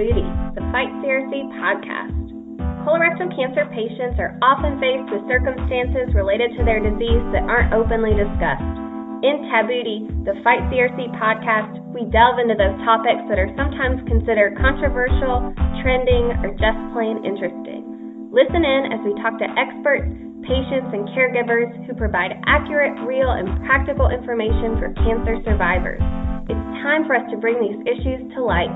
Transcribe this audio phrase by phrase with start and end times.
[0.00, 0.24] Tabooty,
[0.56, 2.16] the Fight CRC podcast.
[2.88, 8.16] Colorectal cancer patients are often faced with circumstances related to their disease that aren't openly
[8.16, 8.64] discussed.
[9.20, 14.56] In Tabooty, the Fight CRC podcast, we delve into those topics that are sometimes considered
[14.56, 15.52] controversial,
[15.84, 17.84] trending, or just plain interesting.
[18.32, 20.08] Listen in as we talk to experts,
[20.48, 26.00] patients, and caregivers who provide accurate, real, and practical information for cancer survivors.
[26.48, 28.72] It's time for us to bring these issues to light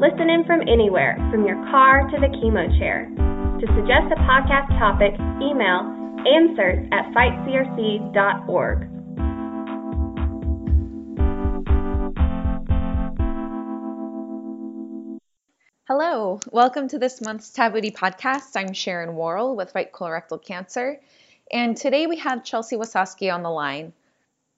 [0.00, 3.04] Listen in from anywhere, from your car to the chemo chair.
[3.60, 5.92] To suggest a podcast topic, email
[6.26, 8.88] answers at fightcrc.org.
[15.86, 18.56] Hello, welcome to this month's Tabooty podcast.
[18.56, 20.98] I'm Sharon Worrell with Fight Colorectal Cancer,
[21.52, 23.92] and today we have Chelsea Wasowski on the line.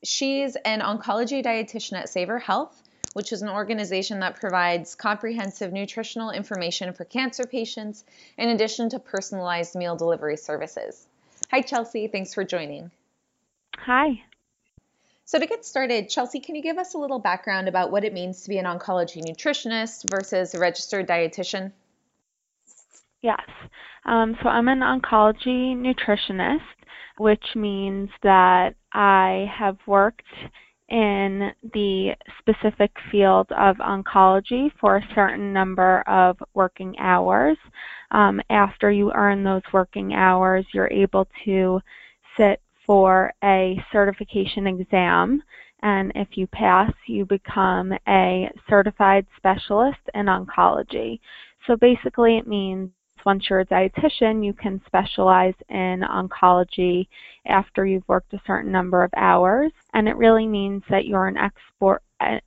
[0.05, 2.81] She's an oncology dietitian at Savor Health
[3.14, 8.04] which is an organization that provides comprehensive nutritional information for cancer patients
[8.38, 11.06] in addition to personalized meal delivery services.
[11.50, 12.08] Hi, Chelsea.
[12.08, 12.91] Thanks for joining.
[13.77, 14.22] Hi.
[15.24, 18.12] So, to get started, Chelsea, can you give us a little background about what it
[18.12, 21.72] means to be an oncology nutritionist versus a registered dietitian?
[23.20, 23.41] Yes.
[24.04, 26.60] Um, so, I'm an oncology nutritionist,
[27.19, 30.26] which means that I have worked
[30.92, 37.56] in the specific field of oncology for a certain number of working hours.
[38.10, 41.80] Um, after you earn those working hours, you're able to
[42.36, 45.42] sit for a certification exam.
[45.82, 51.20] And if you pass, you become a certified specialist in oncology.
[51.66, 52.90] So basically, it means
[53.25, 57.06] once you're a dietitian, you can specialize in oncology
[57.47, 59.73] after you've worked a certain number of hours.
[59.95, 62.03] And it really means that you're an expert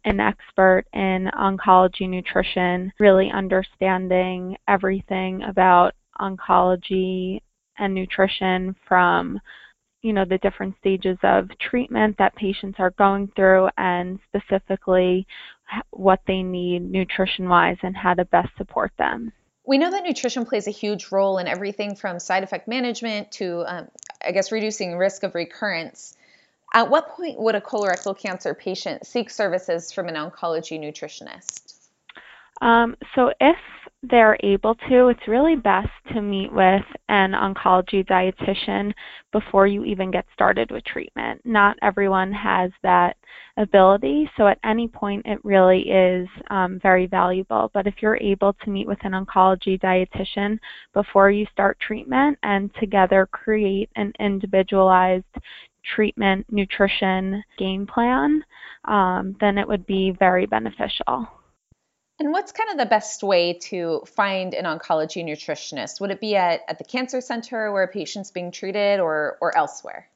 [0.05, 7.41] an expert in oncology nutrition, really understanding everything about oncology
[7.77, 9.39] and nutrition from
[10.01, 15.27] you know the different stages of treatment that patients are going through and specifically
[15.89, 19.33] what they need nutrition wise and how to best support them
[19.67, 23.63] we know that nutrition plays a huge role in everything from side effect management to,
[23.65, 23.87] um,
[24.23, 26.15] I guess, reducing risk of recurrence.
[26.73, 31.73] At what point would a colorectal cancer patient seek services from an oncology nutritionist?
[32.61, 33.57] Um, so, if
[34.09, 38.93] they're able to, it's really best to meet with an oncology dietitian
[39.31, 41.41] before you even get started with treatment.
[41.45, 43.17] Not everyone has that
[43.57, 47.71] ability, so at any point it really is um, very valuable.
[47.73, 50.59] But if you're able to meet with an oncology dietitian
[50.93, 55.25] before you start treatment and together create an individualized
[55.95, 58.43] treatment nutrition game plan,
[58.85, 61.27] um, then it would be very beneficial.
[62.19, 65.99] And what's kind of the best way to find an oncology nutritionist?
[65.99, 69.55] Would it be at, at the cancer center where a patient's being treated or, or
[69.57, 70.09] elsewhere?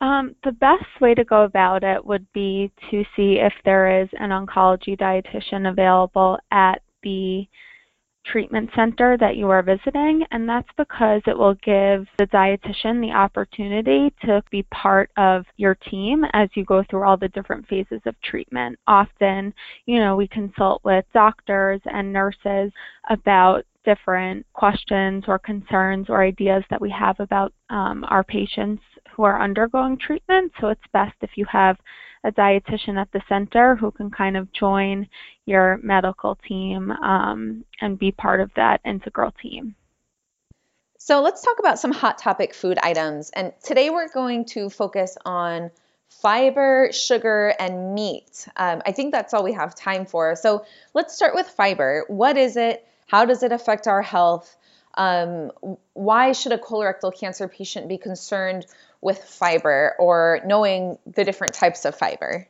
[0.00, 4.08] Um, the best way to go about it would be to see if there is
[4.18, 7.46] an oncology dietitian available at the
[8.24, 13.12] treatment center that you are visiting, and that's because it will give the dietitian the
[13.12, 18.00] opportunity to be part of your team as you go through all the different phases
[18.06, 18.78] of treatment.
[18.86, 19.52] Often,
[19.86, 22.72] you know, we consult with doctors and nurses
[23.10, 28.82] about different questions or concerns or ideas that we have about um, our patients
[29.16, 30.52] who are undergoing treatment.
[30.60, 31.78] So it's best if you have
[32.24, 35.08] a dietitian at the center who can kind of join
[35.44, 39.74] your medical team um, and be part of that integral team.
[40.98, 43.30] So let's talk about some hot topic food items.
[43.30, 45.72] And today we're going to focus on
[46.08, 48.46] fiber, sugar, and meat.
[48.56, 50.36] Um, I think that's all we have time for.
[50.36, 52.04] So let's start with fiber.
[52.06, 52.86] What is it?
[53.08, 54.56] How does it affect our health?
[54.94, 55.50] Um,
[55.94, 58.66] why should a colorectal cancer patient be concerned
[59.02, 62.48] with fiber or knowing the different types of fiber?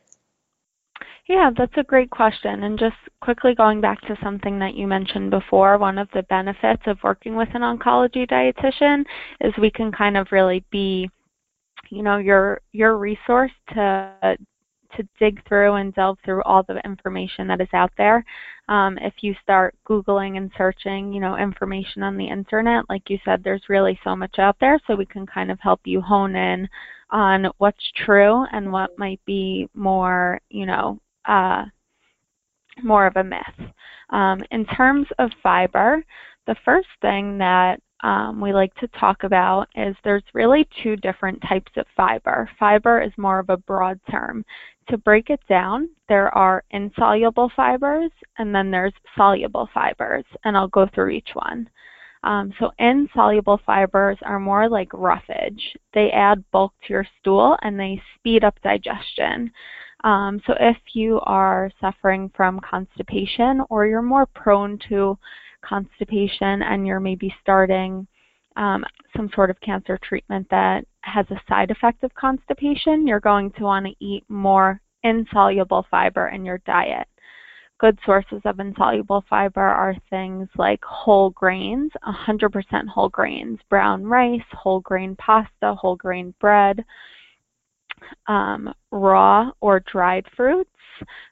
[1.27, 2.63] Yeah, that's a great question.
[2.63, 6.83] And just quickly going back to something that you mentioned before, one of the benefits
[6.85, 9.05] of working with an oncology dietitian
[9.39, 11.09] is we can kind of really be,
[11.89, 14.37] you know, your your resource to
[14.97, 18.23] to dig through and delve through all the information that is out there.
[18.69, 23.19] Um, if you start Googling and searching, you know, information on the internet, like you
[23.25, 26.35] said, there's really so much out there, so we can kind of help you hone
[26.35, 26.67] in
[27.09, 31.65] on what's true and what might be more, you know, uh,
[32.81, 33.69] more of a myth.
[34.09, 36.03] Um, in terms of fiber,
[36.47, 41.41] the first thing that um, we like to talk about is there's really two different
[41.47, 42.49] types of fiber.
[42.59, 44.43] Fiber is more of a broad term.
[44.89, 50.67] To break it down, there are insoluble fibers and then there's soluble fibers, and I'll
[50.67, 51.69] go through each one.
[52.23, 55.75] Um, so insoluble fibers are more like roughage.
[55.93, 59.51] They add bulk to your stool and they speed up digestion.
[60.03, 65.17] Um, so if you are suffering from constipation or you're more prone to
[65.63, 68.07] constipation and you're maybe starting
[68.55, 68.85] um,
[69.15, 73.63] some sort of cancer treatment that has a side effect of constipation, you're going to
[73.63, 77.07] want to eat more insoluble fiber in your diet.
[77.79, 84.41] Good sources of insoluble fiber are things like whole grains, 100% whole grains, brown rice,
[84.51, 86.85] whole grain pasta, whole grain bread,
[88.27, 90.69] um, raw or dried fruits,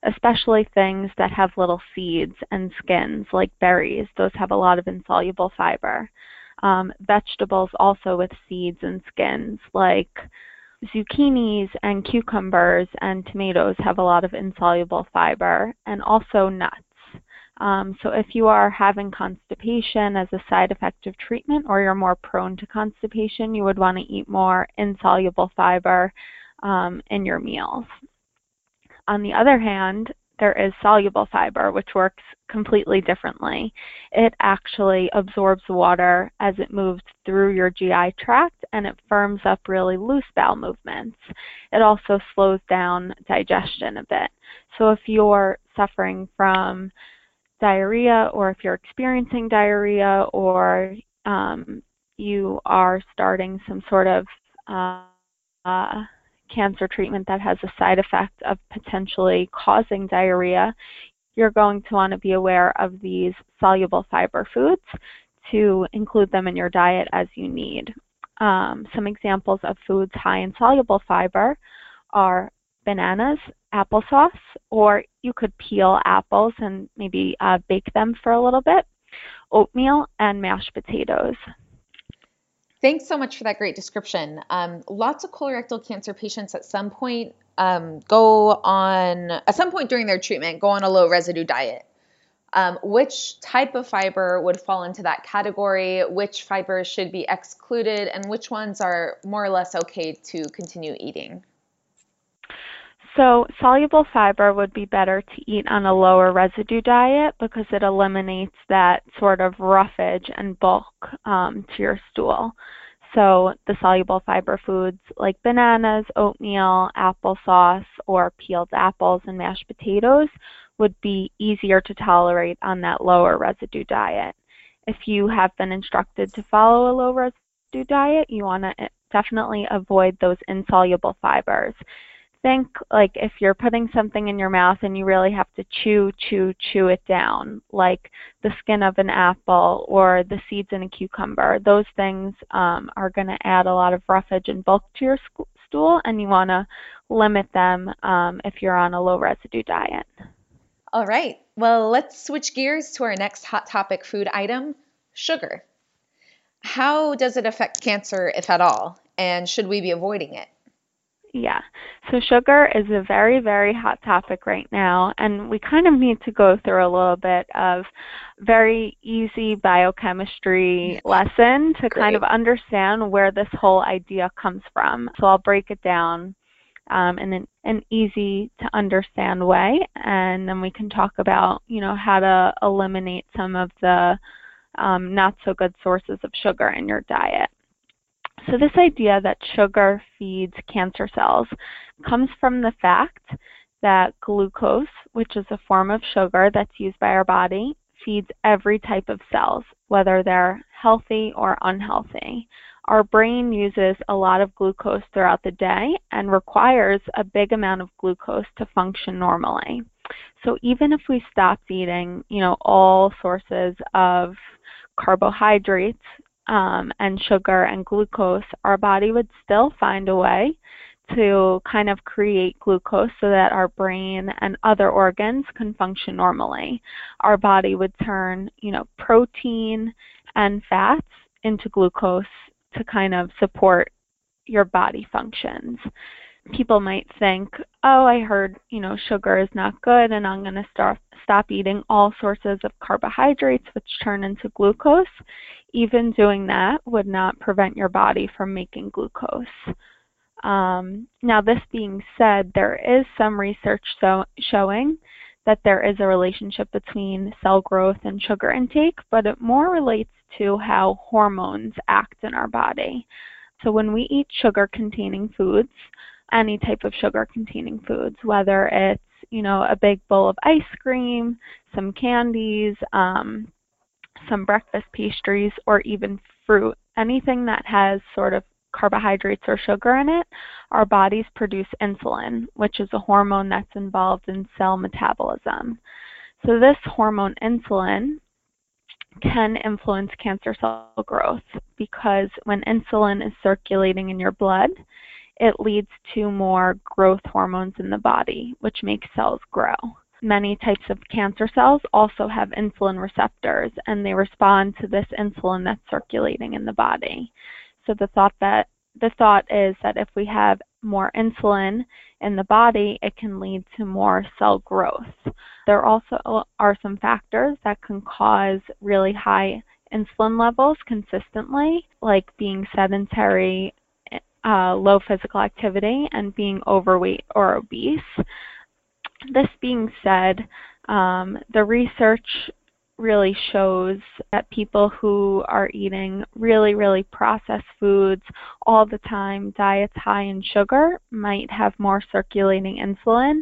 [0.03, 4.07] especially things that have little seeds and skins, like berries.
[4.17, 6.09] Those have a lot of insoluble fiber.
[6.63, 10.15] Um, vegetables also with seeds and skins, like
[10.93, 16.75] zucchinis and cucumbers and tomatoes, have a lot of insoluble fiber, and also nuts.
[17.57, 21.93] Um, so if you are having constipation as a side effect of treatment or you're
[21.93, 26.11] more prone to constipation, you would want to eat more insoluble fiber
[26.63, 27.85] um, in your meals.
[29.07, 33.71] On the other hand, there is soluble fiber, which works completely differently.
[34.11, 39.59] It actually absorbs water as it moves through your GI tract and it firms up
[39.67, 41.15] really loose bowel movements.
[41.71, 44.31] It also slows down digestion a bit.
[44.79, 46.91] So if you're suffering from
[47.61, 50.95] diarrhea or if you're experiencing diarrhea or
[51.25, 51.83] um,
[52.17, 54.25] you are starting some sort of
[54.67, 55.03] uh,
[55.65, 56.01] uh,
[56.53, 60.73] cancer treatment that has a side effect of potentially causing diarrhea,
[61.35, 64.81] you're going to want to be aware of these soluble fiber foods
[65.51, 67.93] to include them in your diet as you need.
[68.39, 71.57] Um, some examples of foods high in soluble fiber
[72.11, 72.51] are
[72.85, 73.39] bananas,
[73.73, 74.29] applesauce,
[74.69, 78.85] or you could peel apples and maybe uh, bake them for a little bit,
[79.51, 81.35] oatmeal, and mashed potatoes.
[82.81, 84.41] Thanks so much for that great description.
[84.49, 89.89] Um, lots of colorectal cancer patients at some point um, go on, at some point
[89.89, 91.85] during their treatment, go on a low residue diet.
[92.53, 96.01] Um, which type of fiber would fall into that category?
[96.01, 98.07] Which fibers should be excluded?
[98.07, 101.45] And which ones are more or less okay to continue eating?
[103.17, 107.83] So, soluble fiber would be better to eat on a lower residue diet because it
[107.83, 110.85] eliminates that sort of roughage and bulk
[111.25, 112.53] um, to your stool.
[113.13, 120.29] So, the soluble fiber foods like bananas, oatmeal, applesauce, or peeled apples and mashed potatoes
[120.77, 124.35] would be easier to tolerate on that lower residue diet.
[124.87, 129.67] If you have been instructed to follow a low residue diet, you want to definitely
[129.69, 131.75] avoid those insoluble fibers
[132.41, 136.11] think like if you're putting something in your mouth and you really have to chew,
[136.17, 138.11] chew, chew it down, like
[138.43, 143.09] the skin of an apple or the seeds in a cucumber, those things um, are
[143.09, 145.19] going to add a lot of roughage and bulk to your
[145.67, 146.67] stool, and you want to
[147.09, 150.07] limit them um, if you're on a low residue diet.
[150.93, 151.37] All right.
[151.55, 154.75] Well, let's switch gears to our next hot topic food item
[155.13, 155.63] sugar.
[156.59, 158.99] How does it affect cancer, if at all?
[159.17, 160.47] And should we be avoiding it?
[161.33, 161.61] Yeah.
[162.09, 166.19] So sugar is a very, very hot topic right now, and we kind of need
[166.25, 167.85] to go through a little bit of
[168.39, 172.01] very easy biochemistry lesson to Great.
[172.01, 175.09] kind of understand where this whole idea comes from.
[175.19, 176.35] So I'll break it down
[176.89, 181.79] um, in an, an easy to understand way, and then we can talk about, you
[181.79, 184.17] know, how to eliminate some of the
[184.77, 187.49] um, not so good sources of sugar in your diet.
[188.49, 191.47] So, this idea that sugar feeds cancer cells
[192.07, 193.29] comes from the fact
[193.81, 198.79] that glucose, which is a form of sugar that's used by our body, feeds every
[198.79, 202.47] type of cells, whether they're healthy or unhealthy.
[202.85, 207.81] Our brain uses a lot of glucose throughout the day and requires a big amount
[207.81, 209.83] of glucose to function normally.
[210.43, 214.35] So even if we stopped eating, you know, all sources of
[214.99, 216.01] carbohydrates
[216.51, 220.55] um, and sugar and glucose, our body would still find a way
[221.15, 226.81] to kind of create glucose so that our brain and other organs can function normally.
[227.21, 229.93] Our body would turn, you know, protein
[230.35, 231.07] and fats
[231.43, 232.25] into glucose
[232.75, 233.91] to kind of support
[234.45, 235.79] your body functions.
[236.53, 237.49] People might think,
[237.83, 241.51] oh, I heard, you know, sugar is not good and I'm going to start stop
[241.51, 245.05] eating all sources of carbohydrates which turn into glucose.
[245.73, 249.45] Even doing that would not prevent your body from making glucose.
[250.43, 254.97] Um, now, this being said, there is some research so, showing
[255.45, 260.09] that there is a relationship between cell growth and sugar intake, but it more relates
[260.37, 263.07] to how hormones act in our body.
[263.63, 265.69] So when we eat sugar containing foods,
[266.33, 270.61] any type of sugar containing foods, whether it's, you know, a big bowl of ice
[270.79, 271.37] cream,
[271.75, 273.51] some candies, um,
[274.29, 280.09] some breakfast pastries, or even fruit, anything that has sort of carbohydrates or sugar in
[280.09, 280.27] it,
[280.71, 285.79] our bodies produce insulin, which is a hormone that's involved in cell metabolism.
[286.45, 288.17] So, this hormone insulin
[289.21, 291.41] can influence cancer cell growth
[291.77, 294.69] because when insulin is circulating in your blood,
[295.37, 299.75] it leads to more growth hormones in the body, which makes cells grow.
[300.21, 305.63] Many types of cancer cells also have insulin receptors and they respond to this insulin
[305.63, 307.31] that's circulating in the body.
[307.87, 308.67] So the thought that
[308.99, 311.85] the thought is that if we have more insulin
[312.19, 315.07] in the body, it can lead to more cell growth.
[315.65, 322.67] There also are some factors that can cause really high insulin levels consistently, like being
[322.75, 323.73] sedentary,
[324.45, 327.99] uh, low physical activity, and being overweight or obese.
[329.33, 330.47] This being said,
[330.89, 332.25] um, the research
[332.97, 333.97] really shows
[334.31, 338.21] that people who are eating really, really processed foods
[338.65, 343.41] all the time, diets high in sugar, might have more circulating insulin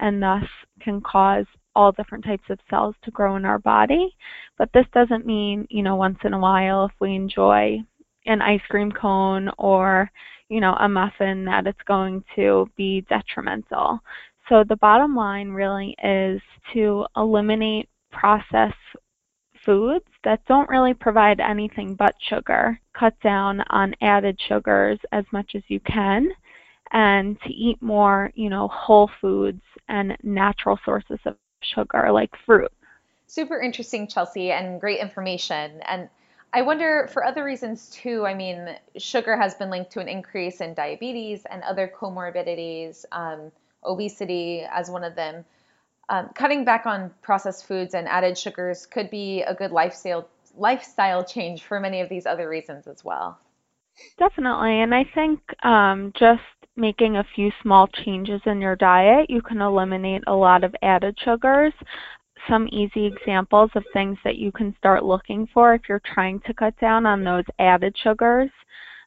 [0.00, 0.44] and thus
[0.80, 4.14] can cause all different types of cells to grow in our body.
[4.58, 7.78] But this doesn't mean, you know, once in a while if we enjoy
[8.26, 10.10] an ice cream cone or,
[10.48, 14.00] you know, a muffin that it's going to be detrimental.
[14.48, 16.40] So the bottom line really is
[16.72, 18.76] to eliminate processed
[19.64, 22.80] foods that don't really provide anything but sugar.
[22.98, 26.30] Cut down on added sugars as much as you can
[26.92, 32.72] and to eat more, you know, whole foods and natural sources of sugar like fruit.
[33.26, 35.82] Super interesting, Chelsea, and great information.
[35.86, 36.08] And
[36.52, 38.24] I wonder for other reasons too.
[38.26, 43.52] I mean, sugar has been linked to an increase in diabetes and other comorbidities, um,
[43.84, 45.44] obesity as one of them
[46.08, 51.22] um, cutting back on processed foods and added sugars could be a good lifestyle lifestyle
[51.22, 53.38] change for many of these other reasons as well.
[54.18, 56.42] Definitely, and I think um, just
[56.76, 61.16] making a few small changes in your diet, you can eliminate a lot of added
[61.22, 61.72] sugars.
[62.48, 66.54] Some easy examples of things that you can start looking for if you're trying to
[66.54, 68.50] cut down on those added sugars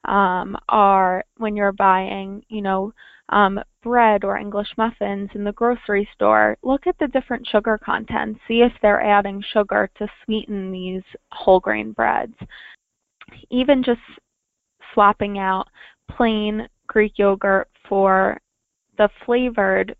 [0.06, 2.94] um, are when you're buying, you know,
[3.30, 8.38] um, bread or English muffins in the grocery store, look at the different sugar content.
[8.48, 12.36] See if they're adding sugar to sweeten these whole grain breads.
[13.50, 14.02] Even just
[14.94, 15.68] swapping out
[16.10, 18.40] plain Greek yogurt for
[18.98, 19.96] the flavored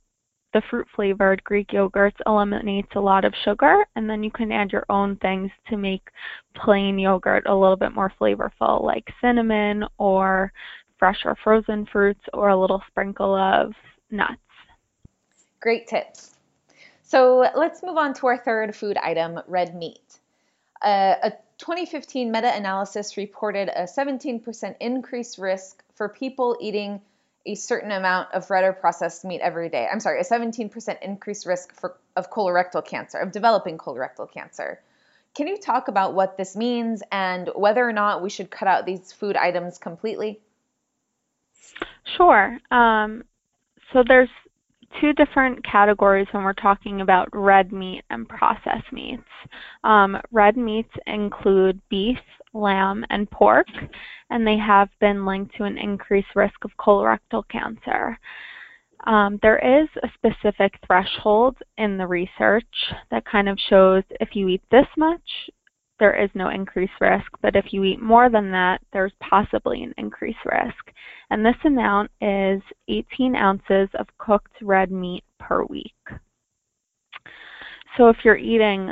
[0.54, 4.72] the fruit flavored Greek yogurts eliminates a lot of sugar, and then you can add
[4.72, 6.10] your own things to make
[6.56, 10.52] plain yogurt a little bit more flavorful, like cinnamon or
[11.00, 13.74] fresh or frozen fruits or a little sprinkle of
[14.12, 14.38] nuts.
[15.60, 16.36] Great tips.
[17.02, 20.20] So let's move on to our third food item red meat.
[20.82, 27.02] Uh, a 2015 meta analysis reported a 17% increased risk for people eating
[27.46, 29.88] a certain amount of red or processed meat every day.
[29.92, 34.80] I'm sorry, a 17% increased risk for, of colorectal cancer, of developing colorectal cancer.
[35.34, 38.86] Can you talk about what this means and whether or not we should cut out
[38.86, 40.42] these food items completely?
[42.18, 42.58] Sure.
[42.70, 43.24] Um,
[43.94, 44.30] so there's
[45.00, 49.24] two different categories when we're talking about red meat and processed meats.
[49.84, 52.20] Um, red meats include beef,
[52.54, 53.68] lamb, and pork,
[54.30, 58.18] and they have been linked to an increased risk of colorectal cancer.
[59.06, 64.48] Um, there is a specific threshold in the research that kind of shows if you
[64.48, 65.50] eat this much,
[66.02, 69.94] there is no increased risk, but if you eat more than that, there's possibly an
[70.00, 70.92] increased risk.
[71.30, 75.94] And this amount is 18 ounces of cooked red meat per week.
[77.98, 78.92] So if you're eating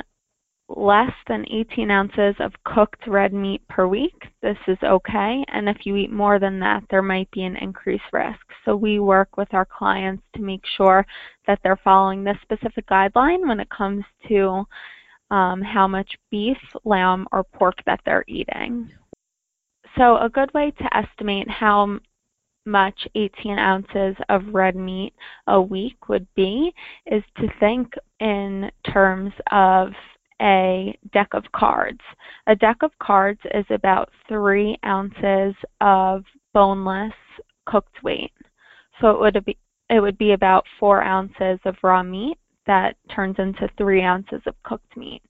[0.69, 5.43] less than 18 ounces of cooked red meat per week, this is okay.
[5.47, 8.39] And if you eat more than that, there might be an increased risk.
[8.65, 11.05] So we work with our clients to make sure
[11.47, 14.63] that they're following this specific guideline when it comes to
[15.31, 18.89] um, how much beef, lamb, or pork that they're eating.
[19.97, 21.99] So, a good way to estimate how
[22.65, 25.13] much 18 ounces of red meat
[25.47, 26.71] a week would be
[27.07, 29.91] is to think in terms of
[30.41, 32.01] a deck of cards.
[32.47, 37.13] A deck of cards is about three ounces of boneless
[37.65, 38.33] cooked weight.
[39.01, 39.57] So it would be
[39.89, 44.53] it would be about four ounces of raw meat that turns into three ounces of
[44.63, 45.21] cooked meat.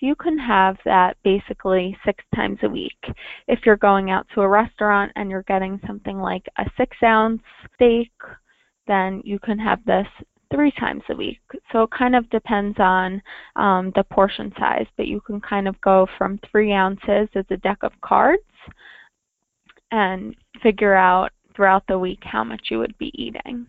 [0.00, 2.98] So you can have that basically six times a week.
[3.48, 7.42] If you're going out to a restaurant and you're getting something like a six ounce
[7.74, 8.12] steak,
[8.86, 10.06] then you can have this
[10.50, 11.40] three times a week.
[11.72, 13.22] So it kind of depends on
[13.56, 17.56] um, the portion size, but you can kind of go from three ounces as a
[17.56, 18.42] deck of cards
[19.90, 23.66] and figure out throughout the week how much you would be eating.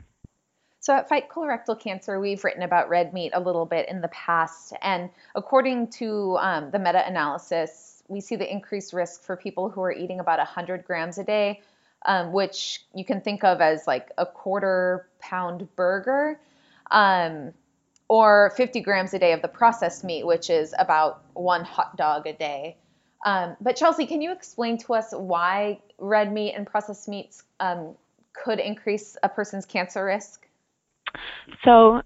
[0.82, 4.08] So at Fight Colorectal Cancer, we've written about red meat a little bit in the
[4.10, 9.82] past, and according to um, the meta-analysis, we see the increased risk for people who
[9.82, 11.62] are eating about 100 grams a day,
[12.06, 16.40] um, which you can think of as like a quarter pound burger,
[16.92, 17.54] um,
[18.08, 22.28] or 50 grams a day of the processed meat, which is about one hot dog
[22.28, 22.78] a day.
[23.26, 27.96] Um, but Chelsea, can you explain to us why red meat and processed meats um,
[28.34, 30.48] could increase a person's cancer risk?
[31.64, 32.02] So,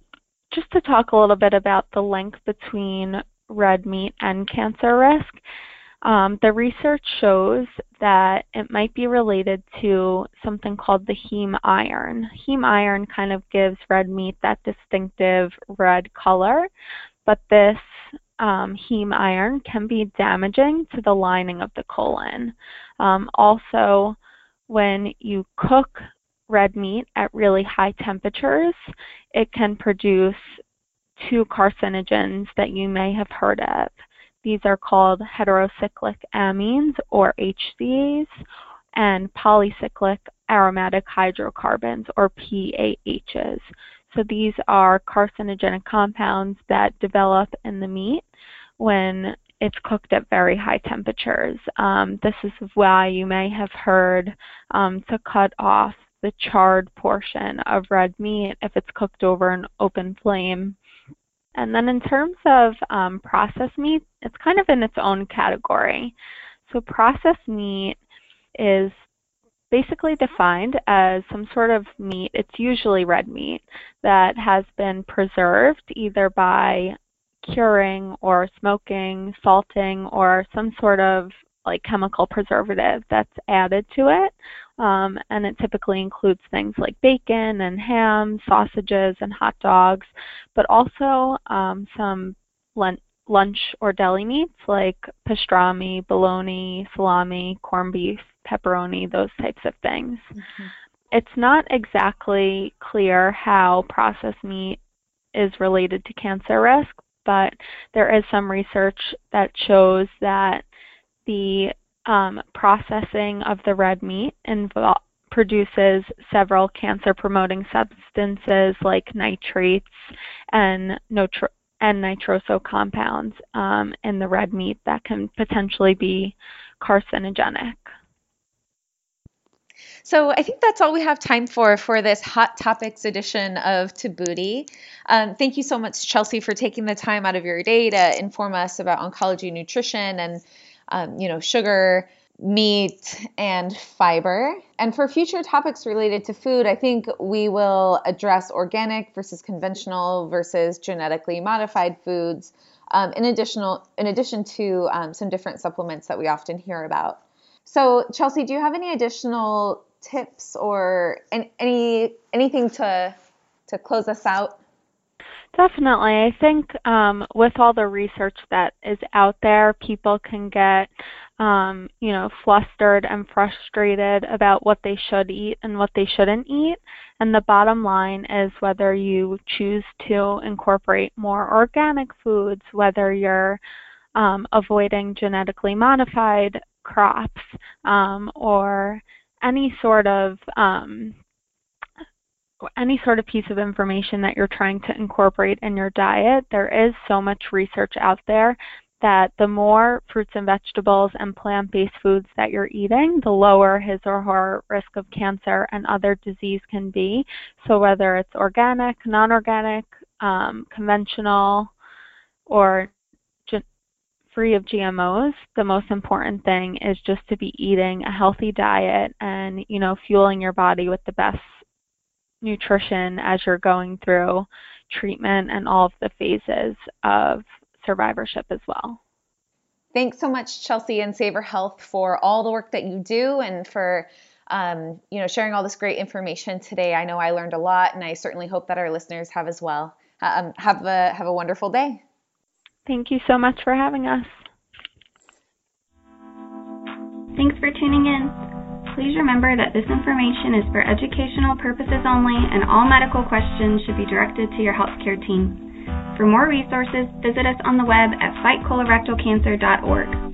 [0.54, 5.34] just to talk a little bit about the link between red meat and cancer risk,
[6.04, 7.66] um, the research shows
[8.00, 12.30] that it might be related to something called the heme iron.
[12.46, 16.68] Heme iron kind of gives red meat that distinctive red color,
[17.26, 17.78] but this
[18.40, 22.54] um, heme iron can be damaging to the lining of the colon.
[23.00, 24.18] Um, also,
[24.68, 26.02] when you cook
[26.50, 28.76] red meat at really high temperatures,
[29.34, 30.36] it can produce
[31.30, 33.88] two carcinogens that you may have heard of.
[34.44, 38.28] These are called heterocyclic amines or HCAs
[38.96, 40.20] and polycyclic
[40.52, 43.60] aromatic hydrocarbons or PAHs.
[44.16, 48.24] So these are carcinogenic compounds that develop in the meat
[48.78, 51.58] when it's cooked at very high temperatures.
[51.78, 54.36] Um, this is why you may have heard
[54.72, 59.66] um, to cut off the charred portion of red meat if it's cooked over an
[59.80, 60.76] open flame.
[61.56, 66.14] And then in terms of um, processed meat, it's kind of in its own category.
[66.72, 67.98] So processed meat
[68.58, 68.92] is
[69.70, 73.62] basically defined as some sort of meat, it's usually red meat,
[74.04, 76.96] that has been preserved either by
[77.54, 81.32] curing or smoking, salting, or some sort of
[81.66, 84.34] like chemical preservative that's added to it.
[84.80, 90.08] Um, and it typically includes things like bacon and ham, sausages, and hot dogs,
[90.56, 92.36] but also um, some
[92.76, 100.18] lunch or deli meats like pastrami, bologna, salami, corned beef, pepperoni, those types of things.
[100.32, 100.64] Mm-hmm.
[101.12, 104.80] It's not exactly clear how processed meat
[105.36, 106.94] is related to cancer risk,
[107.26, 107.54] but
[107.94, 109.00] there is some research
[109.32, 110.64] that shows that
[111.28, 111.72] the
[112.06, 115.00] um, processing of the red meat invo-
[115.32, 119.86] produces several cancer promoting substances like nitrates
[120.52, 121.50] and, nitro-
[121.82, 126.36] and nitroso compounds um, in the red meat that can potentially be
[126.82, 127.74] carcinogenic.
[130.04, 133.94] So I think that's all we have time for for this Hot Topics edition of
[133.94, 134.70] Tabooty.
[135.08, 138.20] Um, thank you so much, Chelsea, for taking the time out of your day to
[138.20, 140.42] inform us about oncology nutrition and,
[140.90, 144.56] um, you know, sugar, meat, and fiber.
[144.80, 150.30] And for future topics related to food, I think we will address organic versus conventional
[150.30, 152.54] versus genetically modified foods.
[152.92, 157.22] Um, in additional, in addition to um, some different supplements that we often hear about.
[157.66, 163.16] So, Chelsea, do you have any additional tips or any anything to
[163.68, 164.60] to close us out?
[165.56, 166.14] Definitely.
[166.24, 170.90] I think um, with all the research that is out there, people can get,
[171.38, 176.48] um, you know, flustered and frustrated about what they should eat and what they shouldn't
[176.48, 176.78] eat.
[177.20, 183.60] And the bottom line is whether you choose to incorporate more organic foods, whether you're
[184.16, 187.42] um, avoiding genetically modified crops
[187.86, 189.00] um, or
[189.44, 191.14] any sort of um,
[192.78, 196.88] any sort of piece of information that you're trying to incorporate in your diet, there
[196.88, 198.58] is so much research out there
[199.02, 203.78] that the more fruits and vegetables and plant based foods that you're eating, the lower
[203.78, 207.26] his or her risk of cancer and other disease can be.
[207.68, 209.84] So, whether it's organic, non organic,
[210.22, 211.68] um, conventional,
[212.46, 212.90] or
[214.34, 219.16] free of GMOs, the most important thing is just to be eating a healthy diet
[219.22, 221.40] and, you know, fueling your body with the best
[222.44, 224.46] nutrition as you're going through
[224.92, 227.44] treatment and all of the phases of
[227.86, 229.02] survivorship as well.
[229.94, 233.68] Thanks so much, Chelsea and Savor Health, for all the work that you do and
[233.68, 234.08] for
[234.50, 236.94] um, you know sharing all this great information today.
[236.94, 239.62] I know I learned a lot, and I certainly hope that our listeners have as
[239.62, 239.96] well.
[240.22, 242.02] Um, have a have a wonderful day.
[242.88, 244.26] Thank you so much for having us.
[247.36, 248.53] Thanks for tuning in.
[248.94, 253.98] Please remember that this information is for educational purposes only and all medical questions should
[253.98, 255.58] be directed to your healthcare team.
[256.16, 260.33] For more resources, visit us on the web at fightcolorectalcancer.org.